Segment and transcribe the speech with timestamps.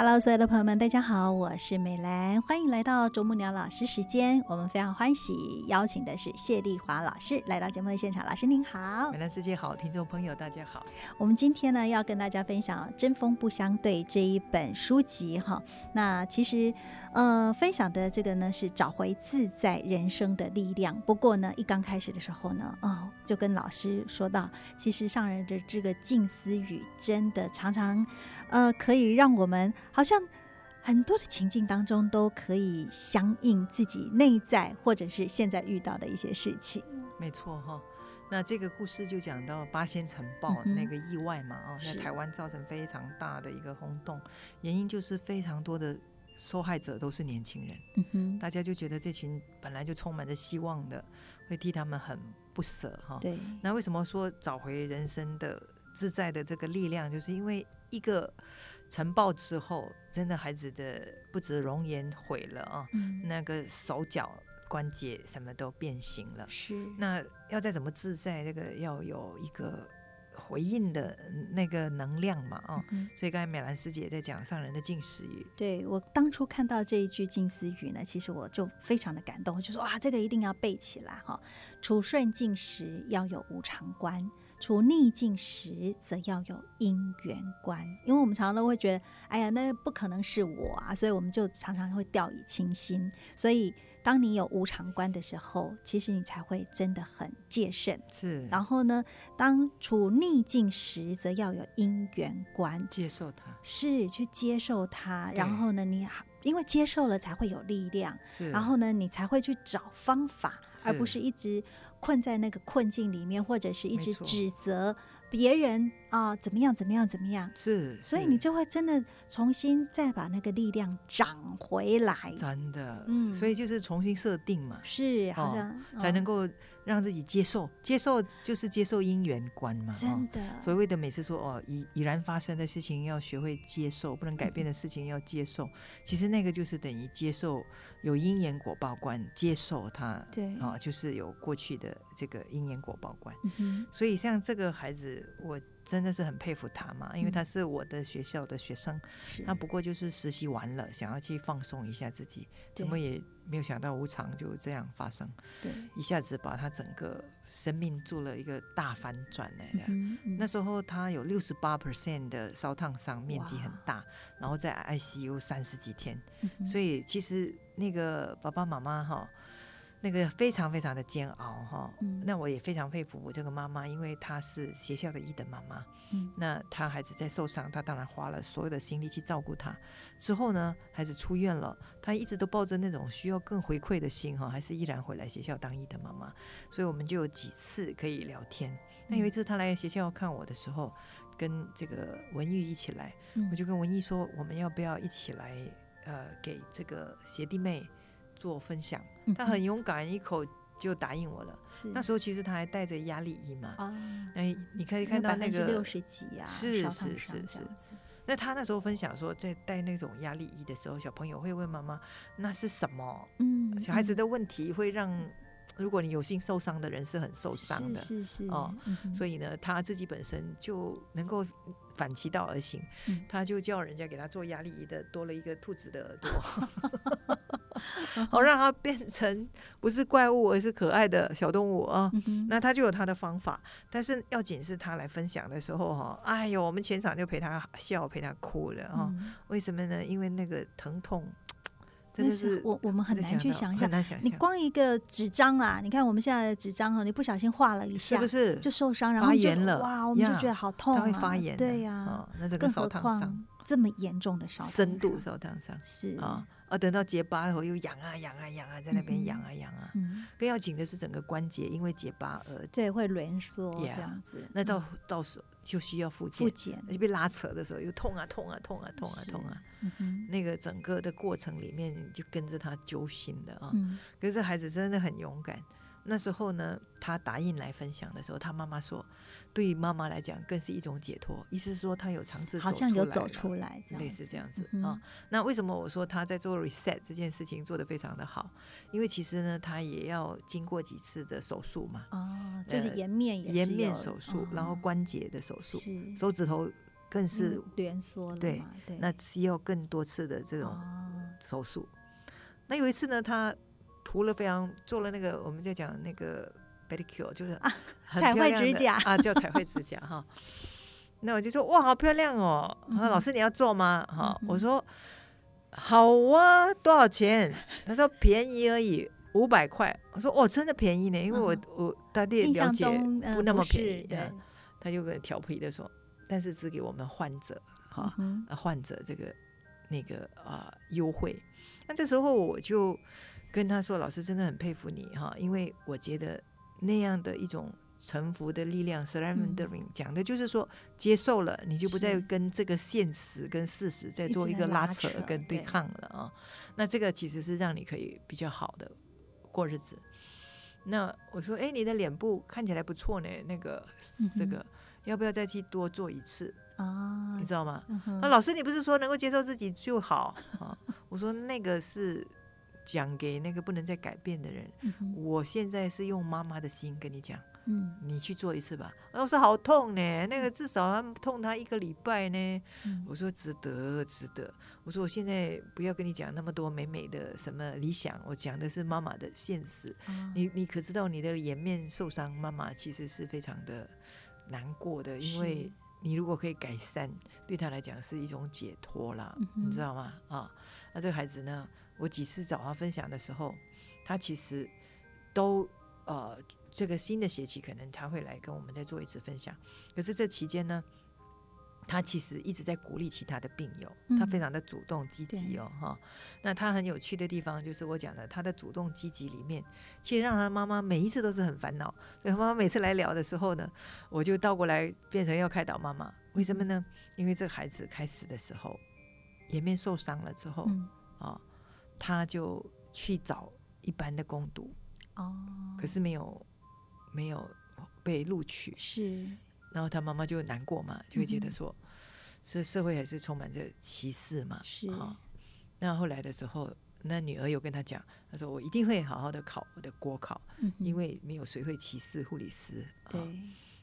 [0.00, 4.40] Hello，所有的朋友们，大家好，我是美兰，欢迎来到啄木鸟老师时间。
[4.46, 8.24] 我们非常欢喜邀请的是谢丽华老师来到节目的现场。
[8.24, 10.86] 老师您好，美兰师姐好，听众朋友大家好。
[11.18, 15.60] 我们今天呢要跟大家分享《针锋不相对》这一本书籍哈。
[15.92, 16.72] 那其实
[17.12, 20.94] 呃分享的这个呢是找回自在人生的力量。
[21.00, 28.06] 不过呢一刚开始的时候呢，哦就跟老师说到，其实上人的这个静思语真的常常
[28.48, 29.74] 呃可以让我们。
[29.98, 30.16] 好像
[30.80, 36.80] 很多的情境当中都可以相应自己内在或者是现在遇到的一些事情。
[37.18, 37.82] 没错哈，
[38.30, 44.20] 那这个故事就讲到八仙城堡那个意外嘛，哦，在台湾造成非常大的一个轰动，
[44.60, 45.98] 原因就是非常多的
[46.36, 51.04] 受害者都是年轻人，嗯哼，大家就觉得这群本来就充满着希望的，
[51.48, 52.16] 会替他们很
[52.54, 53.18] 不舍哈。
[53.20, 55.60] 对，那为什么说找回人生的
[55.92, 58.32] 自在的这个力量，就是因为一个。
[58.88, 62.88] 晨报之后，真的孩子的不止容颜毁了啊，
[63.24, 64.32] 那个手脚
[64.66, 66.46] 关节什么都变形了。
[66.48, 69.86] 是，那要再怎么自在，这个要有一个
[70.34, 71.16] 回应的
[71.50, 72.82] 那个能量嘛啊。
[73.14, 75.46] 所以刚才美兰师姐在讲上人的近思语。
[75.56, 81.38] 对我当初看到这一句近思语呢，其实我就非常的感动，就说哇，这个一定要背起来哈。
[81.82, 84.30] 处顺境时要有无常观。
[84.60, 93.10] 处逆境时，则要有因缘观，因为我们常常都会觉得，哎呀，那不可能是我啊，所以我们就常常会掉以轻心。
[93.36, 93.72] 所以，
[94.08, 98.00] 当你有无常观的时候，其实你才会真的很戒慎。
[98.10, 98.42] 是。
[98.48, 99.04] 然后呢，
[99.36, 105.30] 当处逆境时，则要有因缘观，接受它，是去接受它。
[105.34, 106.08] 然后呢，你
[106.42, 108.18] 因为接受了，才会有力量。
[108.26, 108.50] 是。
[108.50, 110.54] 然后呢，你才会去找方法，
[110.86, 111.62] 而不是一直。
[112.00, 114.94] 困在那个困境里面，或者是一直指责
[115.30, 117.50] 别人啊，怎么样，怎么样，怎么样？
[117.54, 122.14] 是，所以你就会真的重新再把那个力量长回来。
[122.36, 126.48] 真的，嗯，所以就是重新设定嘛，是，好像才能够
[126.88, 129.92] 让自己接受，接受就是接受因缘观嘛。
[129.92, 135.68] 真的，所谓的每次说哦，已已然发生的事情要学会接受，不能改变的事情要接受。
[136.02, 137.62] 其实那个就是等于接受
[138.02, 140.18] 有因缘果报观，接受它。
[140.32, 141.96] 对，啊，就是有过去的。
[142.16, 143.32] 这个因缘果报观，
[143.92, 149.00] 所以像这个孩子，我真的是很佩服他嘛，因为他是我的学校的学生，
[149.46, 155.26] 他不过就是实习完了，想要去放松一下自己，怎么也没有想到无常就这样发生，
[155.62, 159.86] 对，一下子把他整个生命做了一个大反转来的。
[160.38, 164.04] 那时候他有六十八 percent 的烧烫伤，面积很大，
[164.38, 166.20] 然后在 ICU 三十几天，
[166.66, 169.26] 所以其实那个爸爸妈妈哈。
[170.00, 171.90] 那个非常非常的煎熬哈，
[172.22, 175.84] 那我也非常佩服我这个妈妈，因为她是学校的一等妈妈，
[176.36, 179.76] 那她孩子在受伤，她当然花了所有的心力去照顾他。
[180.16, 186.32] 之后呢，孩子出院了，她一直都抱着那种需要更回馈的心哈，还是依然回来学校当一等妈妈。
[186.70, 188.76] 所以我们就有几次可以聊天。
[189.08, 190.92] 那有一次她来学校看我的时候，
[191.36, 193.12] 跟这个文玉一起来，
[193.50, 195.56] 我就跟文玉说，我们要不要一起来
[196.04, 197.84] 呃给这个学弟妹。
[198.38, 199.02] 做分享，
[199.34, 200.46] 他很勇敢，一口
[200.78, 201.58] 就答应我了。
[201.92, 203.74] 那时候其实他还带着压力衣嘛，
[204.34, 207.58] 哎，你可以看到那个六十几呀，是是是是。
[208.24, 212.00] 那他那时候分享说，在带那种压力衣的时候，小朋友会问妈妈
[212.36, 213.28] 那是什么？
[213.38, 215.12] 嗯，小孩子的问题会让。
[215.76, 218.74] 如果你有幸受伤的人是很受伤的，是是哦，
[219.14, 221.46] 所以呢，他自己本身就能够
[221.94, 222.82] 反其道而行，
[223.28, 227.38] 他就叫人家给他做压力的，多了一个兔子的耳朵，
[228.30, 229.48] 好 让它变成
[229.80, 232.10] 不是怪物而是可爱的小动物啊。
[232.48, 233.60] 那他就有他的方法，
[233.90, 239.12] 但是要紧是他来分享的时候哈，哎呦，我们全场就陪他笑，陪他哭了啊。
[239.48, 240.04] 为什么呢？
[240.04, 241.24] 因为那个疼痛。
[242.18, 243.88] 真的是我我们很难去想象，
[244.22, 248.56] 你光一个纸张啊，你看我们现在的纸张啊，你不小心画了一下，是不是？
[248.56, 249.48] 就受伤，然后就
[249.78, 253.44] 哇，我们就觉得好痛啊，会发炎，对呀，那这个烧烫伤。
[253.64, 255.78] 这么严重的烧，深度烧烫伤。
[255.80, 256.16] 是。
[256.16, 259.90] 啊，啊，等到结疤后又痒啊痒啊痒啊，在那边痒啊痒啊。
[259.94, 260.26] 嗯。
[260.38, 264.46] 更要紧的是整个关节因为结疤而对会挛缩这样子。
[264.52, 269.62] 那到到时候就需要复健，复健，就被拉扯的时候又痛啊痛啊痛啊痛啊痛啊。
[269.80, 273.70] 嗯那个整个的过程里面就跟着他揪心的啊。
[273.74, 273.98] 嗯。
[274.20, 275.58] 可是这孩子真的很勇敢。
[276.08, 279.04] 那时候呢，他答应来分享的时候，他妈妈说，
[279.52, 281.46] 对妈妈来讲更是一种解脱。
[281.50, 284.98] 意思是说，他有尝试，好像有走出来，类似这样子啊。
[285.28, 288.50] 那为什么我说他在做 reset 这件事情做得非常的好？
[288.90, 292.06] 因为其实呢，他也要经过几次的手术嘛。
[292.10, 295.78] 哦，就是颜面颜面手术，然后关节的手术，
[296.16, 296.70] 手指头
[297.10, 298.38] 更是连缩了。
[298.38, 298.62] 对，
[298.98, 300.74] 那需要更多次的这种
[301.38, 301.86] 手术。
[302.66, 303.54] 那有一次呢，他。
[304.10, 306.50] 涂了非常做了那个，我们在讲那个
[306.88, 307.70] pedicure，就是啊，
[308.18, 310.24] 彩绘指甲啊，叫彩绘指甲哈。
[311.20, 312.74] 那我就说哇，好漂亮哦！
[312.96, 314.06] 说老师你要做吗？
[314.08, 314.82] 哈，我说
[315.72, 317.54] 好啊，多少钱？
[317.84, 319.94] 他说便宜而已，五百块。
[320.12, 322.86] 我说哦，真的便宜呢，因为我我大概了解
[323.34, 324.04] 不那么便宜。
[324.04, 324.32] 对，
[324.80, 325.90] 他就跟调皮的说，
[326.26, 327.60] 但是只给我们患者
[327.90, 328.14] 哈，
[328.56, 329.26] 患者这个
[329.90, 331.38] 那个啊优惠。
[331.86, 332.98] 那这时候我就。
[333.50, 336.42] 跟他说：“老师真的很佩服你哈，因为我觉得
[336.80, 346.32] 那样的一种臣服的力量，surrendering 讲的就是说接受了，你就不再跟这个现实跟事实在做一个拉扯跟对抗了啊。
[346.76, 348.90] 那这个其实是让你可以比较好的
[349.50, 349.96] 过日子。
[350.84, 353.84] 那我说，哎，你的脸部看起来不错呢，那个
[354.36, 354.64] 这个
[355.04, 357.36] 要不要再去多做一次啊？
[357.38, 357.82] 你知道吗？
[358.20, 360.76] 那老师，你不是说能够接受自己就好啊？
[361.08, 362.24] 我说那个是。”
[362.88, 364.66] 讲给那个不能再改变的人，
[365.14, 368.90] 我现在是用妈妈的心跟你讲，嗯，你去做一次吧。
[369.12, 372.62] 我说好痛呢，那个至少要痛他一个礼拜呢。
[373.06, 374.52] 我说值得，值得。
[374.84, 379.94] 我说我现在不要跟你讲那么多美美的什么理想，我讲的是妈妈的现实。
[380.34, 383.86] 你你可知道你的颜面受伤，妈妈其实是非常的
[384.48, 385.70] 难过的，因为
[386.00, 387.10] 你如果可以改善，
[387.46, 390.14] 对他来讲是一种解脱啦，你知道吗？
[390.28, 390.50] 啊，
[390.98, 391.64] 那这个孩子呢？
[391.96, 393.54] 我几次找他分享的时候，
[394.04, 394.68] 他其实
[395.32, 395.68] 都
[396.06, 396.36] 呃，
[396.72, 399.54] 这个新的学期可能他会来跟我们再做一次分享。
[399.94, 400.82] 可是这期间呢，
[401.86, 405.96] 他其实一直在鼓励其他的病友，他非常的主动积极哦，哈。
[406.42, 409.62] 那他很有趣的地方就是我讲的，他的主动积极里面，
[410.02, 411.94] 其实让他妈妈每一次都是很烦恼。
[412.20, 413.70] 所以妈妈每次来聊的时候呢，
[414.10, 416.12] 我就倒过来变成要开导妈妈。
[416.32, 416.84] 为什么呢？
[417.14, 418.76] 因为这个孩子开始的时候
[419.48, 420.68] 颜面受伤了之后
[421.18, 421.40] 啊。
[422.00, 424.72] 他就去找一般的攻读
[425.16, 425.34] 哦，
[425.76, 426.46] 可是没有
[427.12, 427.50] 没有
[428.04, 429.36] 被录取，是。
[429.72, 431.74] 然后他妈妈就难过嘛，就会觉得说，
[432.40, 435.18] 这社会还是充满着歧视嘛，是啊。
[435.80, 436.72] 那后来的时候，
[437.02, 440.40] 那女儿有跟他讲，他说我一定会好好的考我的国考，
[440.78, 442.86] 因为没有谁会歧视护理师。
[443.08, 443.20] 对。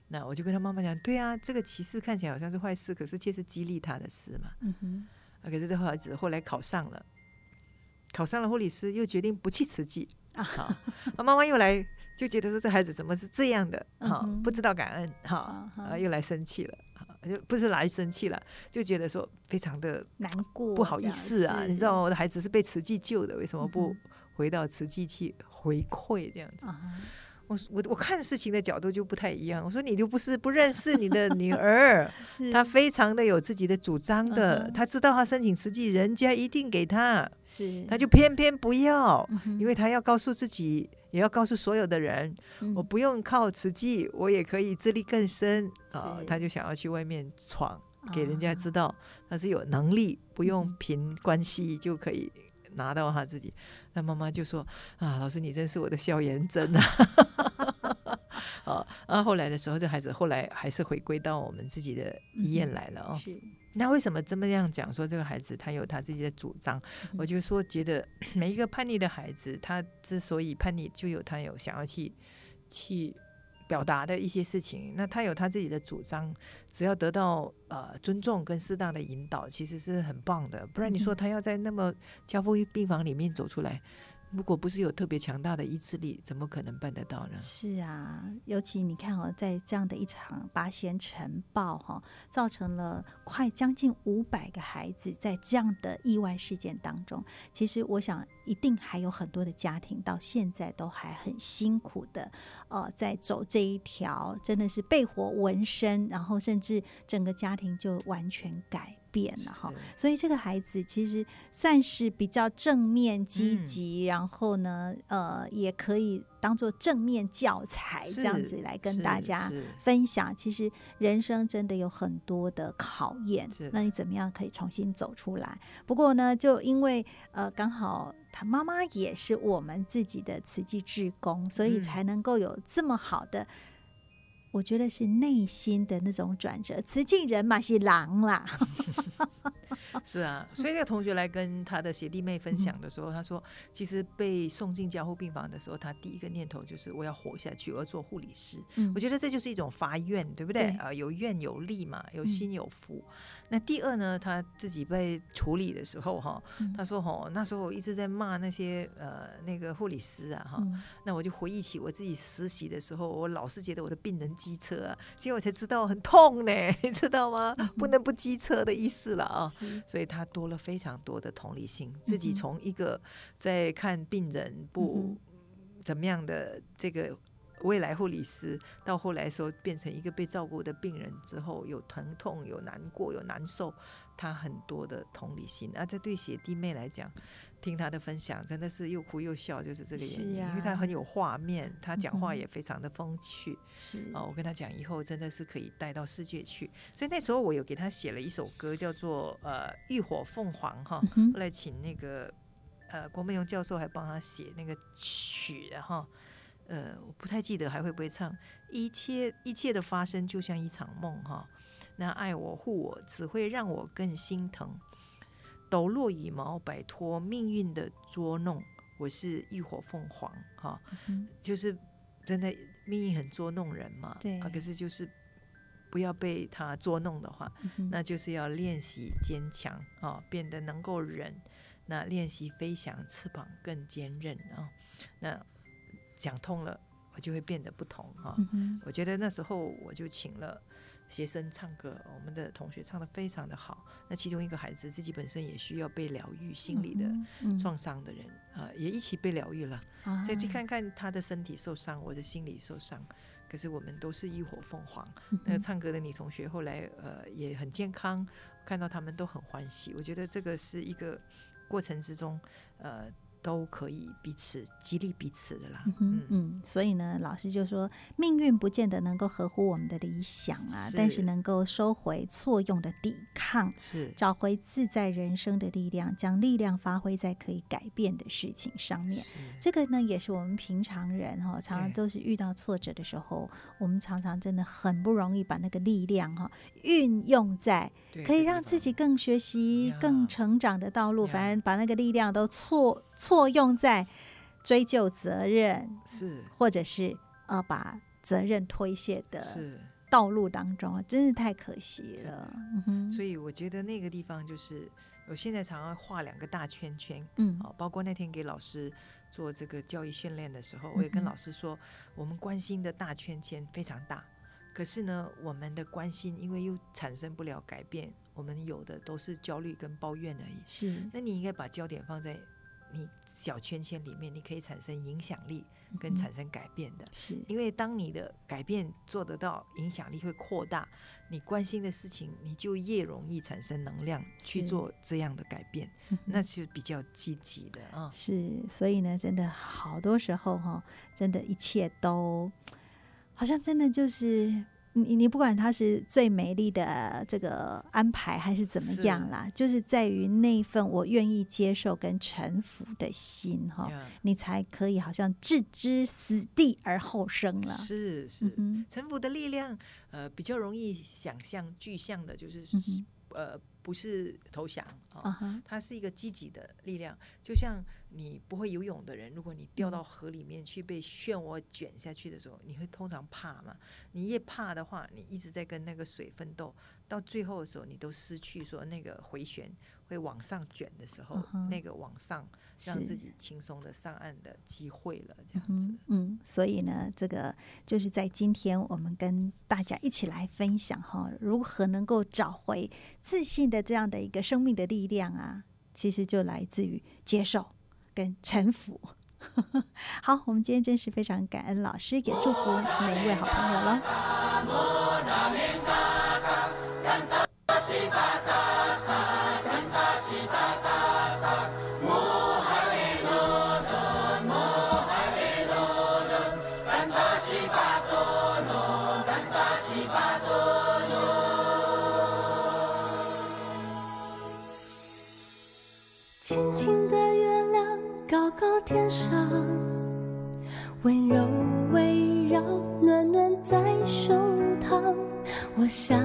[0.07, 4.51] 那我就跟他妈妈讲，对啊，这个歧视看起来好像是坏事，可是却是激励他的事嘛。
[4.61, 5.07] 嗯哼。
[5.45, 7.05] 啊，可是这孩子后来考上了。
[8.11, 10.41] 考上了护理师，又决定不去慈济啊！
[10.41, 10.73] 好，
[11.17, 11.85] 妈妈又来，
[12.17, 13.85] 就觉得说这孩子怎么是这样的？
[13.99, 16.77] 哈，不知道感恩，哈，啊，又来生气了，
[17.27, 21.65] 就不是来生气了，就觉得说非常的难过，不好意思啊！
[21.67, 21.99] 你知道吗？
[22.03, 23.93] 我的孩子是被慈济救的，为什么不
[24.35, 26.65] 回到慈济去回馈这样子？
[27.47, 29.63] 我我我看事情的角度就不太一样。
[29.63, 32.11] 我说你就不是不认识你的女儿，
[32.51, 34.69] 她非常的有自己的主张的。
[34.71, 39.27] 她知道她申请慈济，人家一定给她，是，她就偏偏不要，
[39.59, 42.35] 因为她要告诉自己，也要告诉所有的人，
[42.75, 46.17] 我不用靠慈济，我也可以自力更生啊。
[46.25, 47.79] 她就想要去外面闯，
[48.11, 48.93] 给人家知道
[49.29, 52.31] 她是有能力，不用凭关系就可以。
[52.75, 53.53] 拿到他自己，
[53.93, 54.65] 那妈妈就说
[54.97, 56.83] ：“啊，老师你真是我的消炎针啊！”
[59.07, 63.15] 啊，后来的时候，这孩子后来还是回归到我们自己的医院来了哦。
[63.15, 63.39] 是，
[63.73, 64.91] 那为什么这么样讲？
[64.91, 66.81] 说这个孩子他有他自己的主张，
[67.17, 72.11] 我就说觉得 每一个叛逆的孩子，他之所以叛逆，就有他有想要去
[72.69, 73.15] 去。
[73.67, 76.33] 表达的一些事情，那他有他自己的主张，
[76.71, 80.67] 只要得到呃尊重跟适当的引导，其实是很棒的。
[80.73, 81.93] 不然你说他要在那么
[82.25, 83.81] 交付病房里面走出来。
[84.31, 87.39] 如果不是有特别强大的意志力，怎么可能办得到呢？
[87.41, 102.29] 是啊，尤其你看哦，在这样的一场八仙尘暴哈，造成了快将近五百个孩子在这样的意外事件当中，其实我想一定还有很多的家庭到现在都还很辛苦的，
[102.67, 108.97] 呃，在走这一条真的是被火纹身，然后甚至整个家庭就完全改。
[109.15, 109.71] 变了哈。
[109.95, 120.35] 所以这个孩子其实算是比较正面积极，然后呢，呃，也可以当做正面教材这样子来跟大家分享。
[120.35, 125.57] 其实人生真的有很多的考验，那你怎么样可以重新走出来？
[125.85, 133.47] 不过呢，就因为呃，刚好他妈妈也是我们自己的慈济志工，所以才能够有这么好的。
[134.55, 138.45] 我觉得是内心的那种转折，慈济人嘛是狼啦。
[140.07, 143.43] 是啊，所以那个同学来跟他的学弟妹分享的时候，他说，
[143.73, 148.63] 其实被送进加护病房的时候，他第一个念头就是我要活下去，我要做护理师。
[148.75, 150.69] 嗯，我觉得这就是一种发愿，对不对？
[150.77, 153.03] 啊，有愿有力嘛，有心有福。
[153.49, 156.41] 那第二呢，他自己被处理的时候，哈，
[156.77, 160.63] 他说，哈，那时候我一直在骂那些呃那个护理师啊，哈，
[161.03, 166.51] 那我就回忆起我自己实习的时候，我老是觉得我的病人机车啊，结果我才知道很痛呢，
[166.83, 167.55] 你知道吗？
[167.77, 169.51] 不能不机车的意思了啊。
[169.87, 172.99] 所以他多了非常多的同理心，自己从一个
[173.37, 175.15] 在看病人不
[175.83, 177.17] 怎么样的这个
[177.61, 183.73] 未来护理师，到后来说变成一个被照顾的病人之后，有疼痛、有难过、有难受，
[184.17, 185.71] 他很多的同理心。
[185.75, 187.11] 啊，这对姐弟妹来讲。
[187.61, 193.57] 听他的分享，真的是又哭又笑，就是这个原因，因为他很有画面， 他讲话也非常的风趣。
[193.75, 196.69] 是哦，我跟他讲，以后真的是可以带到世界去。
[196.93, 201.01] 所以那时候我有给他写了一首歌，叫做呃《浴火凤凰》哈。
[201.33, 202.31] 后来请那个
[202.89, 206.05] 呃郭美荣教授还帮他写那个曲，然后
[206.67, 208.37] 呃我不太记得还会不会唱。
[208.71, 211.49] 一切一切的发生就像一场梦哈，
[211.97, 214.77] 那爱我护我只会让我更心疼。
[215.69, 218.63] 抖落羽毛，摆脱命运的捉弄。
[218.97, 220.79] 我是浴火凤凰，哈，
[221.41, 221.75] 就是
[222.23, 224.15] 真的命运很捉弄人嘛。
[224.21, 225.09] 对，可是就是
[225.91, 227.51] 不要被他捉弄的话，
[227.91, 231.35] 那就是要练习坚强啊，变得能够忍。
[231.87, 234.69] 那练习飞翔，翅膀更坚韧啊。
[235.19, 235.45] 那
[236.15, 236.79] 讲通了，
[237.15, 238.35] 我就会变得不同哈。
[238.85, 240.61] 我觉得那时候我就请了。
[241.07, 243.85] 学生唱歌，我们的同学唱的非常的好。
[244.07, 247.05] 那其中一个孩子自己本身也需要被疗愈，心理的
[247.59, 249.81] 创伤的人啊，也一起被疗愈了。
[250.25, 253.03] 再去看看他的身体受伤，我的心理受伤，
[253.49, 255.07] 可是我们都是浴火凤凰。
[255.45, 258.27] 那个唱歌的女同学后来呃也很健康，
[258.65, 259.93] 看到他们都很欢喜。
[259.95, 261.17] 我觉得这个是一个
[261.67, 262.39] 过程之中
[262.77, 263.11] 呃。
[263.45, 265.83] 都可以彼此激励彼此的啦。
[265.99, 274.11] 嗯嗯，所以呢，老师就说，命运不见得能够合乎我们的理想啊，但是能够收回错用的抵抗，是。
[274.17, 279.23] 找回自在人生的力量，将力量发挥在可以改变的事情上面。
[279.61, 283.47] 这个呢，也是我们平常人哈，常常都是遇到挫折的时候，
[283.77, 286.49] 我们常常真的很不容易把那个力量哈
[286.81, 287.91] 运用在
[288.25, 293.49] 可以让自己更学习、更成长的道路，反而把那个力量都错错。
[293.49, 294.05] 用在
[294.63, 297.15] 追究责任是，或者是
[297.47, 299.45] 呃把责任推卸的
[300.09, 302.51] 道路当中，真是太可惜了。
[303.09, 304.89] 所以我觉得那个地方就是，
[305.27, 308.91] 我现在常常画两个大圈圈，嗯，好，包括那天给老师
[309.29, 311.77] 做这个教育训练的时候，我也跟老师说，
[312.15, 314.23] 我们关心的大圈圈非常大，
[314.73, 320.57] 可是呢，我们的关心因为又产生不了改变，我们有的都是焦虑跟抱怨而已。
[320.65, 322.39] 是，那你应该把焦点放在。
[322.95, 325.65] 你小圈圈里面，你可以产生影响力
[325.99, 330.87] 跟产生改变的，是因为当你的改变做得到，影响力会扩大，
[331.29, 335.89] 你关心的事情，你就越容易产生能量去做这样的改变，
[336.25, 338.09] 那是比较积极的啊。
[338.13, 340.83] 是，所以呢，真的好多时候哈，
[341.13, 342.51] 真的一切都
[343.33, 344.65] 好像真的就是。
[344.97, 357.73] 你你不管它是最美丽的这个安排还是怎么样啦，就是在于那份我愿意接受跟臣服的心哈，你才可以好像置之死地而后生了。
[357.75, 358.49] 是是，
[358.89, 359.77] 臣服的力量，
[360.11, 362.63] 呃，比较容易想象具象的，就是
[363.29, 363.59] 呃。
[363.85, 367.15] 不是投降啊，它是一个积极的力量。
[367.43, 373.77] 就像你不会游泳的人，如果你掉到河里面去被漩涡卷下去的时候，你会通常怕嘛？
[374.11, 376.73] 你越怕的话，你一直在跟那个水奋斗，
[377.07, 379.71] 到最后的时候，你都失去说那个回旋。
[380.07, 381.35] 会往上卷的时候，
[381.67, 382.47] 那个往上
[382.83, 385.95] 让自己轻松的上岸的机会了，这样子。
[386.05, 387.55] 嗯，所以呢，这个
[387.87, 392.87] 就是在今天我们跟大家一起来分享哈，如何能够找回
[393.23, 397.65] 自信的这样的一个生命的力量啊，其实就来自于接受
[398.13, 399.01] 跟臣服。
[400.21, 403.99] 好，我们今天真是非常感恩老师，也祝福每一位好朋友了。
[426.41, 429.31] 轻轻的月亮，高高天上，
[431.01, 431.43] 温柔
[431.91, 432.61] 围绕，
[433.01, 435.15] 暖暖在胸膛。
[435.75, 436.24] 我想。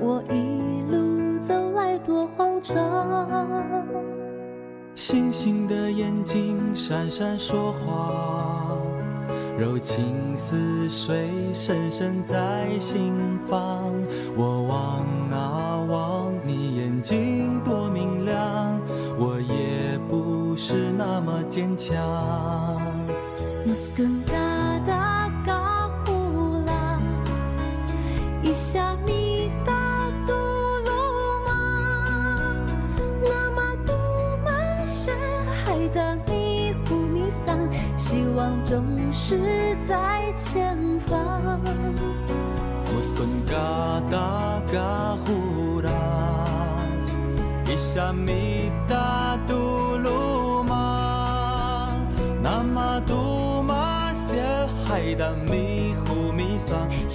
[0.00, 2.76] 我一路走来多慌张。
[4.94, 8.76] 星星的眼睛闪闪说话，
[9.58, 13.12] 柔情似水深深在心
[13.46, 13.92] 房。
[14.36, 18.80] 我望啊望，你眼睛多明亮，
[19.18, 21.96] 我也不是那么坚强。
[37.96, 41.60] 希望总是在前方。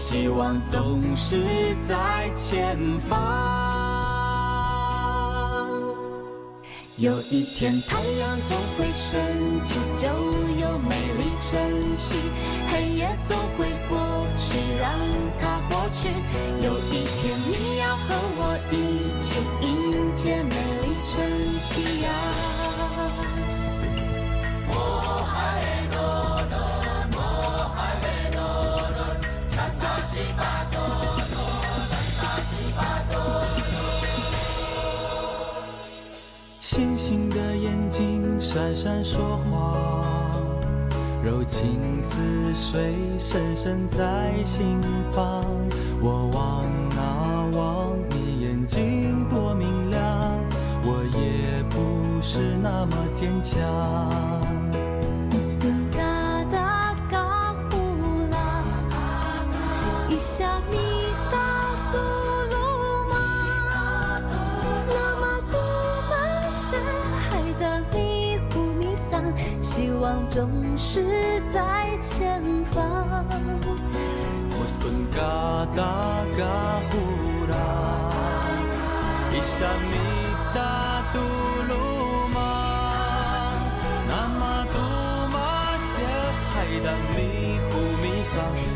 [0.09, 1.37] 希望总是
[1.87, 3.15] 在前方。
[6.97, 12.15] 有一天，太阳总会升起，就有美丽晨曦；
[12.71, 13.99] 黑夜总会过
[14.35, 14.89] 去，让
[15.37, 16.09] 它过去。
[16.65, 16.73] 有
[38.51, 40.31] 闪闪说谎，
[41.23, 42.17] 柔情似
[42.51, 45.45] 水，深深在心房。
[46.01, 46.65] 我望
[46.97, 50.35] 啊望，你眼睛多明亮，
[50.83, 53.61] 我也不是那么坚强。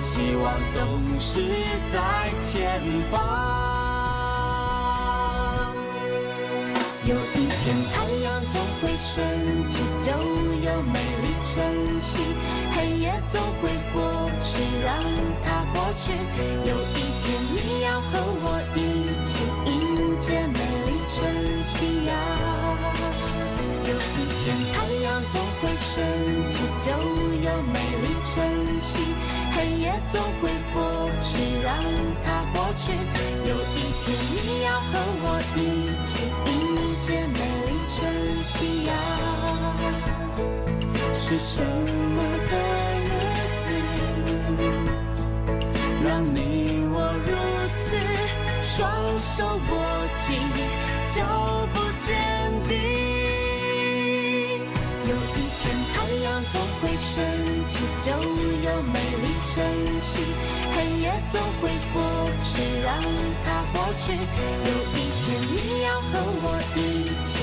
[0.04, 1.39] 希望总是
[1.89, 3.22] 在前方。
[7.06, 9.24] 有一天，太阳总会升
[9.66, 12.20] 起，就有美丽晨曦；
[12.76, 14.94] 黑夜总会过去，让
[15.42, 16.12] 它过去。
[16.68, 18.78] 有一天，你要和我一
[19.24, 19.32] 起
[19.66, 22.12] 迎接美丽晨曦呀。
[23.88, 26.04] 有一天，太阳总会升
[26.46, 28.36] 起，就有美丽晨
[28.82, 29.00] 曦；
[29.56, 30.82] 黑夜总会过
[31.22, 31.74] 去，让
[32.22, 32.92] 它过去。
[33.48, 34.06] 有一天，
[34.46, 35.58] 你要和我一
[36.04, 36.12] 起
[36.46, 36.52] 迎。
[37.04, 37.38] 见美
[37.68, 38.00] 丽晨
[38.46, 38.92] 曦呀，
[41.13, 42.18] 是什么
[42.50, 42.52] 的
[43.04, 43.12] 日
[43.60, 43.66] 子，
[46.02, 46.38] 让你
[46.94, 47.30] 我如
[47.84, 47.86] 此
[48.62, 48.72] 双
[49.20, 49.36] 手
[49.70, 49.72] 握
[50.16, 50.26] 紧，
[51.13, 51.18] 脚
[51.74, 52.08] 步坚
[56.54, 57.26] 总会升
[57.66, 60.22] 起，就有美丽晨曦；
[60.76, 62.04] 黑夜总会过
[62.44, 63.02] 去，让
[63.44, 64.13] 它过去。
[64.13, 66.12] 有一天你要和
[66.44, 66.80] 我一
[67.26, 67.34] 起。